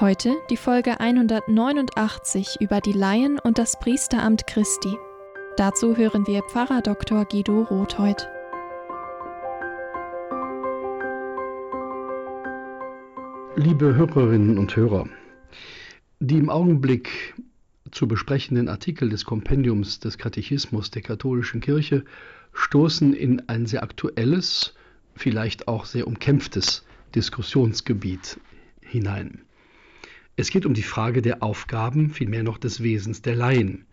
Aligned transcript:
Heute 0.00 0.34
die 0.50 0.56
Folge 0.56 0.98
189 0.98 2.56
über 2.58 2.80
die 2.80 2.92
Laien 2.92 3.38
und 3.38 3.58
das 3.58 3.78
Priesteramt 3.78 4.44
Christi. 4.48 4.96
Dazu 5.56 5.96
hören 5.96 6.26
wir 6.26 6.42
Pfarrer 6.42 6.82
Dr. 6.82 7.24
Guido 7.24 7.62
Rothheut. 7.62 8.28
Liebe 13.54 13.94
Hörerinnen 13.94 14.58
und 14.58 14.74
Hörer, 14.74 15.08
die 16.18 16.38
im 16.38 16.50
Augenblick 16.50 17.36
zu 17.92 18.08
besprechenden 18.08 18.68
Artikel 18.68 19.08
des 19.08 19.24
Kompendiums 19.24 20.00
des 20.00 20.18
Katechismus 20.18 20.90
der 20.90 21.02
katholischen 21.02 21.60
Kirche 21.60 22.04
stoßen 22.52 23.14
in 23.14 23.48
ein 23.48 23.66
sehr 23.66 23.84
aktuelles, 23.84 24.74
vielleicht 25.14 25.68
auch 25.68 25.84
sehr 25.84 26.08
umkämpftes 26.08 26.84
Diskussionsgebiet 27.14 28.40
hinein. 28.80 29.44
Es 30.36 30.50
geht 30.50 30.66
um 30.66 30.74
die 30.74 30.82
Frage 30.82 31.22
der 31.22 31.42
Aufgaben, 31.42 32.10
vielmehr 32.10 32.42
noch 32.42 32.58
des 32.58 32.82
Wesens 32.82 33.22
der 33.22 33.36
Laien. 33.36 33.86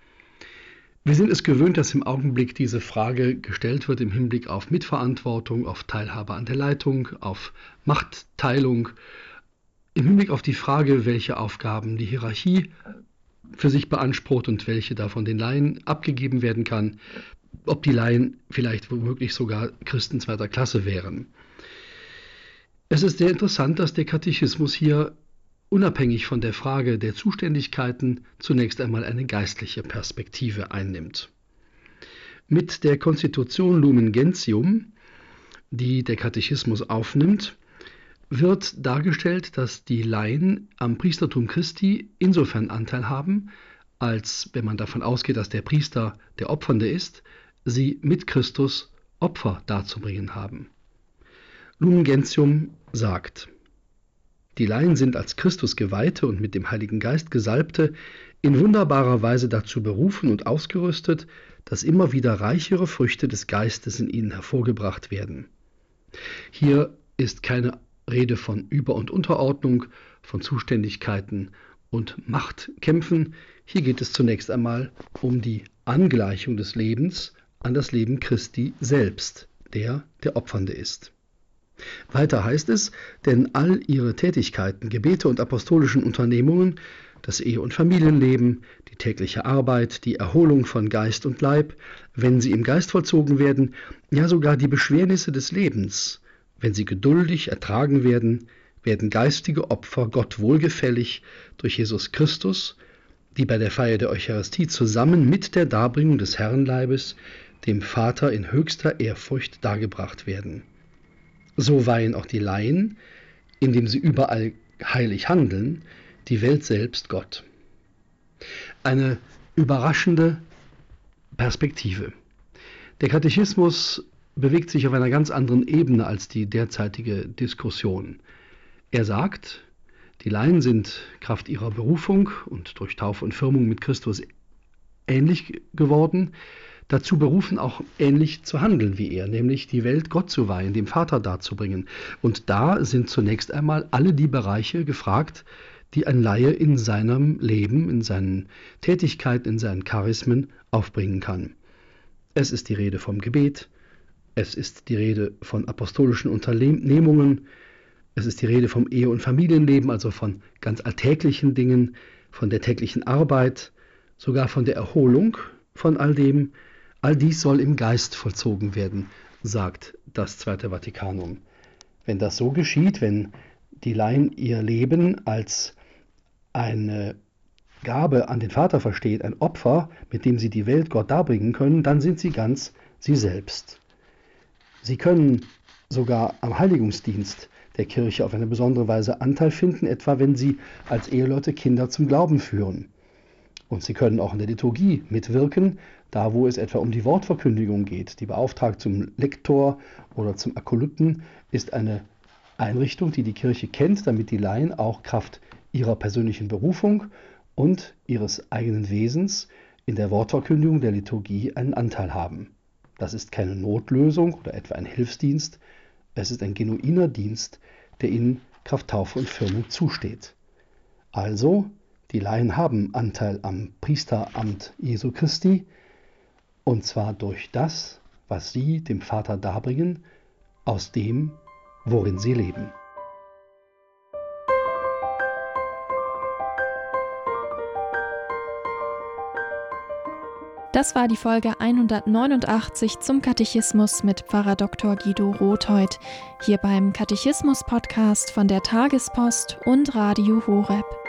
Wir 1.04 1.16
sind 1.16 1.32
es 1.32 1.44
gewöhnt, 1.44 1.78
dass 1.78 1.94
im 1.94 2.04
Augenblick 2.04 2.56
diese 2.56 2.82
Frage 2.82 3.36
gestellt 3.36 3.88
wird 3.88 4.02
im 4.02 4.12
Hinblick 4.12 4.48
auf 4.48 4.70
Mitverantwortung, 4.70 5.68
auf 5.68 5.84
Teilhabe 5.84 6.34
an 6.34 6.46
der 6.46 6.56
Leitung, 6.56 7.10
auf 7.22 7.54
Machtteilung, 7.86 8.90
im 9.94 10.06
Hinblick 10.06 10.30
auf 10.30 10.42
die 10.42 10.54
Frage, 10.54 11.06
welche 11.06 11.38
Aufgaben 11.38 11.98
die 11.98 12.06
Hierarchie 12.06 12.72
für 13.56 13.70
sich 13.70 13.90
beansprucht 13.90 14.48
und 14.48 14.68
welche 14.68 14.96
davon 14.96 15.26
den 15.26 15.38
Laien 15.38 15.86
abgegeben 15.86 16.42
werden 16.42 16.64
kann, 16.64 17.00
ob 17.66 17.84
die 17.84 17.92
Laien 17.92 18.40
vielleicht 18.50 18.90
womöglich 18.90 19.34
sogar 19.34 19.72
Christen 19.86 20.20
zweiter 20.20 20.48
Klasse 20.48 20.86
wären. 20.86 21.28
Es 22.90 23.04
ist 23.04 23.20
sehr 23.20 23.30
interessant, 23.30 23.80
dass 23.80 23.94
der 23.94 24.06
Katechismus 24.06 24.74
hier 24.74 25.16
unabhängig 25.72 26.26
von 26.26 26.42
der 26.42 26.54
Frage 26.54 27.00
der 27.00 27.16
Zuständigkeiten 27.16 28.26
zunächst 28.40 28.82
einmal 28.82 29.06
eine 29.06 29.26
geistliche 29.26 29.84
Perspektive 29.84 30.72
einnimmt. 30.72 31.30
Mit 32.50 32.84
der 32.84 33.00
Konstitution 33.00 33.82
Lumen 33.82 34.12
Gentium, 34.12 34.92
die 35.72 36.04
der 36.04 36.18
Katechismus 36.18 36.82
aufnimmt, 36.90 37.58
wird 38.30 38.86
dargestellt, 38.86 39.58
dass 39.58 39.86
die 39.86 40.04
Laien 40.04 40.68
am 40.78 40.98
Priestertum 40.98 41.48
Christi 41.48 42.10
insofern 42.20 42.70
Anteil 42.70 43.08
haben, 43.08 43.50
als 43.98 44.50
wenn 44.52 44.66
man 44.66 44.76
davon 44.76 45.02
ausgeht, 45.02 45.38
dass 45.38 45.48
der 45.48 45.62
Priester 45.62 46.18
der 46.40 46.50
Opfernde 46.50 46.90
ist, 46.90 47.24
sie 47.64 47.98
mit 48.02 48.28
Christus 48.28 48.92
Opfer 49.22 49.64
darzubringen 49.68 50.36
haben. 50.36 50.70
Lumen 51.80 52.04
Gentium 52.04 52.72
sagt, 52.92 53.48
die 54.62 54.68
Laien 54.68 54.96
sind 54.96 55.16
als 55.16 55.38
Christus 55.38 55.76
geweihte 55.76 56.28
und 56.28 56.40
mit 56.40 56.54
dem 56.54 56.70
Heiligen 56.70 57.00
Geist 57.00 57.32
gesalbte 57.32 57.96
in 58.44 58.60
wunderbarer 58.60 59.24
Weise 59.24 59.50
dazu 59.50 59.82
berufen 59.82 60.30
und 60.30 60.46
ausgerüstet, 60.46 61.26
dass 61.66 61.82
immer 61.82 62.12
wieder 62.12 62.36
reichere 62.36 62.86
Früchte 62.86 63.28
des 63.28 63.48
Geistes 63.48 64.00
in 64.00 64.08
ihnen 64.08 64.30
hervorgebracht 64.30 65.10
werden. 65.10 65.48
Hier 66.52 66.96
ist 67.18 67.42
keine 67.42 67.80
Rede 68.08 68.38
von 68.38 68.68
Über- 68.70 68.94
und 68.94 69.10
Unterordnung, 69.10 69.86
von 70.22 70.42
Zuständigkeiten 70.42 71.50
und 71.90 72.30
Machtkämpfen. 72.30 73.34
Hier 73.66 73.82
geht 73.82 74.00
es 74.00 74.14
zunächst 74.14 74.52
einmal 74.52 74.92
um 75.22 75.42
die 75.42 75.64
Angleichung 75.86 76.56
des 76.56 76.76
Lebens 76.76 77.34
an 77.62 77.74
das 77.74 77.94
Leben 77.94 78.20
Christi 78.20 78.74
selbst, 78.80 79.48
der 79.74 80.04
der 80.24 80.36
Opfernde 80.36 80.74
ist. 80.74 81.12
Weiter 82.12 82.44
heißt 82.44 82.70
es, 82.70 82.92
denn 83.26 83.50
all 83.54 83.80
ihre 83.88 84.16
Tätigkeiten, 84.16 84.90
Gebete 84.90 85.28
und 85.28 85.40
apostolischen 85.40 86.04
Unternehmungen, 86.04 86.80
das 87.22 87.40
Ehe- 87.40 87.62
und 87.62 87.74
Familienleben, 87.74 88.64
die 88.90 88.96
tägliche 88.96 89.46
Arbeit, 89.46 90.06
die 90.06 90.16
Erholung 90.16 90.66
von 90.66 90.90
Geist 90.90 91.26
und 91.26 91.42
Leib, 91.42 91.76
wenn 92.16 92.42
sie 92.42 92.52
im 92.52 92.64
Geist 92.64 92.92
vollzogen 92.92 93.40
werden, 93.40 93.76
ja 94.10 94.28
sogar 94.28 94.58
die 94.58 94.68
Beschwernisse 94.68 95.32
des 95.32 95.52
Lebens, 95.52 96.22
wenn 96.60 96.74
sie 96.74 96.86
geduldig 96.86 97.50
ertragen 97.50 98.04
werden, 98.04 98.48
werden 98.84 99.10
geistige 99.10 99.70
Opfer 99.70 100.08
Gott 100.08 100.40
wohlgefällig 100.40 101.22
durch 101.58 101.78
Jesus 101.78 102.12
Christus, 102.12 102.78
die 103.38 103.46
bei 103.46 103.58
der 103.58 103.72
Feier 103.72 103.98
der 103.98 104.10
Eucharistie 104.10 104.68
zusammen 104.68 105.30
mit 105.30 105.56
der 105.56 105.66
Darbringung 105.66 106.18
des 106.18 106.40
Herrenleibes 106.40 107.16
dem 107.66 107.82
Vater 107.82 108.32
in 108.32 108.52
höchster 108.52 109.00
Ehrfurcht 109.00 109.64
dargebracht 109.64 110.26
werden. 110.26 110.64
So 111.58 111.86
weihen 111.86 112.16
auch 112.16 112.26
die 112.26 112.40
Laien, 112.40 112.98
indem 113.60 113.88
sie 113.88 114.00
überall 114.00 114.54
heilig 114.84 115.30
handeln, 115.30 115.84
die 116.28 116.42
Welt 116.42 116.64
selbst 116.64 117.10
Gott. 117.10 117.44
Eine 118.84 119.18
überraschende 119.56 120.42
Perspektive. 121.38 122.14
Der 123.02 123.10
Katechismus 123.10 124.04
bewegt 124.36 124.70
sich 124.70 124.88
auf 124.88 124.94
einer 124.94 125.10
ganz 125.10 125.30
anderen 125.30 125.68
Ebene 125.68 126.06
als 126.06 126.28
die 126.28 126.46
derzeitige 126.46 127.28
Diskussion. 127.28 128.20
Er 128.92 129.06
sagt, 129.06 129.64
die 130.22 130.30
Laien 130.30 130.62
sind 130.62 131.02
Kraft 131.20 131.50
ihrer 131.50 131.72
Berufung 131.72 132.30
und 132.46 132.80
durch 132.80 132.96
Taufe 132.96 133.26
und 133.26 133.34
Firmung 133.34 133.68
mit 133.68 133.82
Christus 133.82 134.22
ähnlich 135.08 135.62
geworden, 135.74 136.34
dazu 136.92 137.18
berufen, 137.18 137.58
auch 137.58 137.82
ähnlich 138.00 138.44
zu 138.44 138.62
handeln 138.62 138.98
wie 138.98 139.14
er, 139.14 139.28
nämlich 139.28 139.68
die 139.68 139.84
Welt 139.84 140.10
Gott 140.10 140.30
zu 140.30 140.48
weihen, 140.48 140.74
dem 140.74 140.88
Vater 140.88 141.20
darzubringen. 141.20 141.88
Und 142.22 142.50
da 142.50 142.84
sind 142.84 143.10
zunächst 143.10 143.54
einmal 143.54 143.88
alle 143.92 144.14
die 144.14 144.28
Bereiche 144.28 144.84
gefragt, 144.84 145.46
die 145.94 146.08
ein 146.08 146.22
Laie 146.22 146.52
in 146.52 146.78
seinem 146.78 147.40
Leben, 147.40 147.90
in 147.90 148.02
seinen 148.02 148.48
Tätigkeiten, 148.82 149.48
in 149.48 149.60
seinen 149.60 149.84
Charismen 149.84 150.50
aufbringen 150.72 151.20
kann. 151.20 151.54
Es 152.34 152.52
ist 152.52 152.70
die 152.70 152.74
Rede 152.74 153.00
vom 153.00 153.20
Gebet, 153.20 153.70
es 154.36 154.56
ist 154.56 154.88
die 154.90 154.96
Rede 154.96 155.34
von 155.42 155.68
apostolischen 155.68 156.32
Unternehmungen, 156.32 157.48
es 158.16 158.26
ist 158.26 158.42
die 158.42 158.46
Rede 158.46 158.68
vom 158.68 158.88
Ehe- 158.90 159.10
und 159.10 159.22
Familienleben, 159.22 159.90
also 159.90 160.12
von 160.12 160.42
ganz 160.62 160.82
alltäglichen 160.82 161.54
Dingen, 161.54 161.96
von 162.32 162.50
der 162.50 162.62
täglichen 162.62 163.04
Arbeit, 163.04 163.72
sogar 164.18 164.48
von 164.48 164.66
der 164.66 164.76
Erholung 164.76 165.38
von 165.76 165.98
all 165.98 166.14
dem, 166.14 166.52
All 167.04 167.16
dies 167.16 167.42
soll 167.42 167.60
im 167.60 167.78
Geist 167.78 168.14
vollzogen 168.14 168.76
werden, 168.76 169.08
sagt 169.42 169.98
das 170.14 170.38
Zweite 170.38 170.70
Vatikanum. 170.70 171.40
Wenn 172.06 172.20
das 172.20 172.38
so 172.38 172.52
geschieht, 172.52 173.02
wenn 173.02 173.30
die 173.84 173.94
Laien 173.94 174.32
ihr 174.34 174.62
Leben 174.62 175.26
als 175.26 175.76
eine 176.54 177.16
Gabe 177.84 178.30
an 178.30 178.40
den 178.40 178.52
Vater 178.52 178.80
versteht, 178.80 179.24
ein 179.24 179.36
Opfer, 179.40 179.90
mit 180.12 180.26
dem 180.26 180.38
sie 180.38 180.52
die 180.52 180.68
Welt 180.68 180.92
Gott 180.92 181.10
darbringen 181.10 181.54
können, 181.54 181.82
dann 181.82 182.02
sind 182.02 182.20
sie 182.20 182.30
ganz 182.30 182.72
sie 183.00 183.16
selbst. 183.16 183.80
Sie 184.84 184.98
können 184.98 185.48
sogar 185.90 186.36
am 186.42 186.60
Heiligungsdienst 186.60 187.50
der 187.78 187.86
Kirche 187.86 188.26
auf 188.26 188.36
eine 188.36 188.46
besondere 188.46 188.88
Weise 188.88 189.22
Anteil 189.22 189.50
finden, 189.50 189.88
etwa 189.88 190.20
wenn 190.20 190.36
sie 190.36 190.60
als 190.88 191.08
Eheleute 191.08 191.54
Kinder 191.54 191.90
zum 191.90 192.08
Glauben 192.08 192.40
führen. 192.40 192.90
Und 193.72 193.86
sie 193.86 193.94
können 193.94 194.20
auch 194.20 194.34
in 194.34 194.40
der 194.40 194.50
Liturgie 194.50 195.06
mitwirken, 195.10 195.80
da 196.12 196.34
wo 196.34 196.46
es 196.46 196.58
etwa 196.58 196.80
um 196.80 196.92
die 196.92 197.06
Wortverkündigung 197.06 197.86
geht. 197.86 198.20
Die 198.20 198.26
Beauftragte 198.26 198.80
zum 198.80 199.14
Lektor 199.16 199.80
oder 200.14 200.36
zum 200.36 200.58
Akolyten 200.58 201.24
ist 201.52 201.72
eine 201.72 202.02
Einrichtung, 202.58 203.14
die 203.14 203.24
die 203.24 203.32
Kirche 203.32 203.70
kennt, 203.70 204.06
damit 204.06 204.30
die 204.30 204.38
Laien 204.38 204.74
auch 204.74 205.04
Kraft 205.04 205.40
ihrer 205.72 205.96
persönlichen 205.96 206.50
Berufung 206.50 207.06
und 207.56 207.96
ihres 208.08 208.52
eigenen 208.52 208.90
Wesens 208.90 209.48
in 209.86 209.96
der 209.96 210.12
Wortverkündigung 210.12 210.82
der 210.82 210.92
Liturgie 210.92 211.56
einen 211.56 211.74
Anteil 211.74 212.14
haben. 212.14 212.50
Das 212.98 213.14
ist 213.14 213.32
keine 213.32 213.56
Notlösung 213.56 214.34
oder 214.34 214.54
etwa 214.54 214.76
ein 214.76 214.86
Hilfsdienst, 214.86 215.60
es 216.14 216.30
ist 216.30 216.44
ein 216.44 216.56
genuiner 216.56 217.08
Dienst, 217.08 217.62
der 218.02 218.10
ihnen 218.10 218.42
Kraft 218.66 218.90
Taufe 218.90 219.20
und 219.20 219.30
Firmung 219.30 219.70
zusteht. 219.70 220.36
Also 221.14 221.72
die 222.12 222.20
Laien 222.20 222.58
haben 222.58 222.94
Anteil 222.94 223.40
am 223.42 223.72
Priesteramt 223.80 224.74
Jesu 224.78 225.12
Christi, 225.12 225.66
und 226.66 226.86
zwar 226.86 227.14
durch 227.14 227.52
das, 227.52 228.02
was 228.28 228.52
sie 228.52 228.82
dem 228.82 229.00
Vater 229.00 229.38
darbringen, 229.38 230.04
aus 230.66 230.92
dem, 230.92 231.32
worin 231.86 232.20
sie 232.20 232.34
leben. 232.34 232.72
Das 240.74 240.96
war 240.96 241.08
die 241.08 241.18
Folge 241.18 241.60
189 241.60 243.00
zum 243.00 243.22
Katechismus 243.22 244.04
mit 244.04 244.22
Pfarrer 244.22 244.56
Dr. 244.56 244.96
Guido 244.96 245.32
Rothheut, 245.32 246.00
hier 246.46 246.58
beim 246.58 246.92
Katechismus-Podcast 246.94 248.32
von 248.32 248.48
der 248.48 248.62
Tagespost 248.64 249.60
und 249.66 249.96
Radio 249.96 250.42
Horeb. 250.48 251.01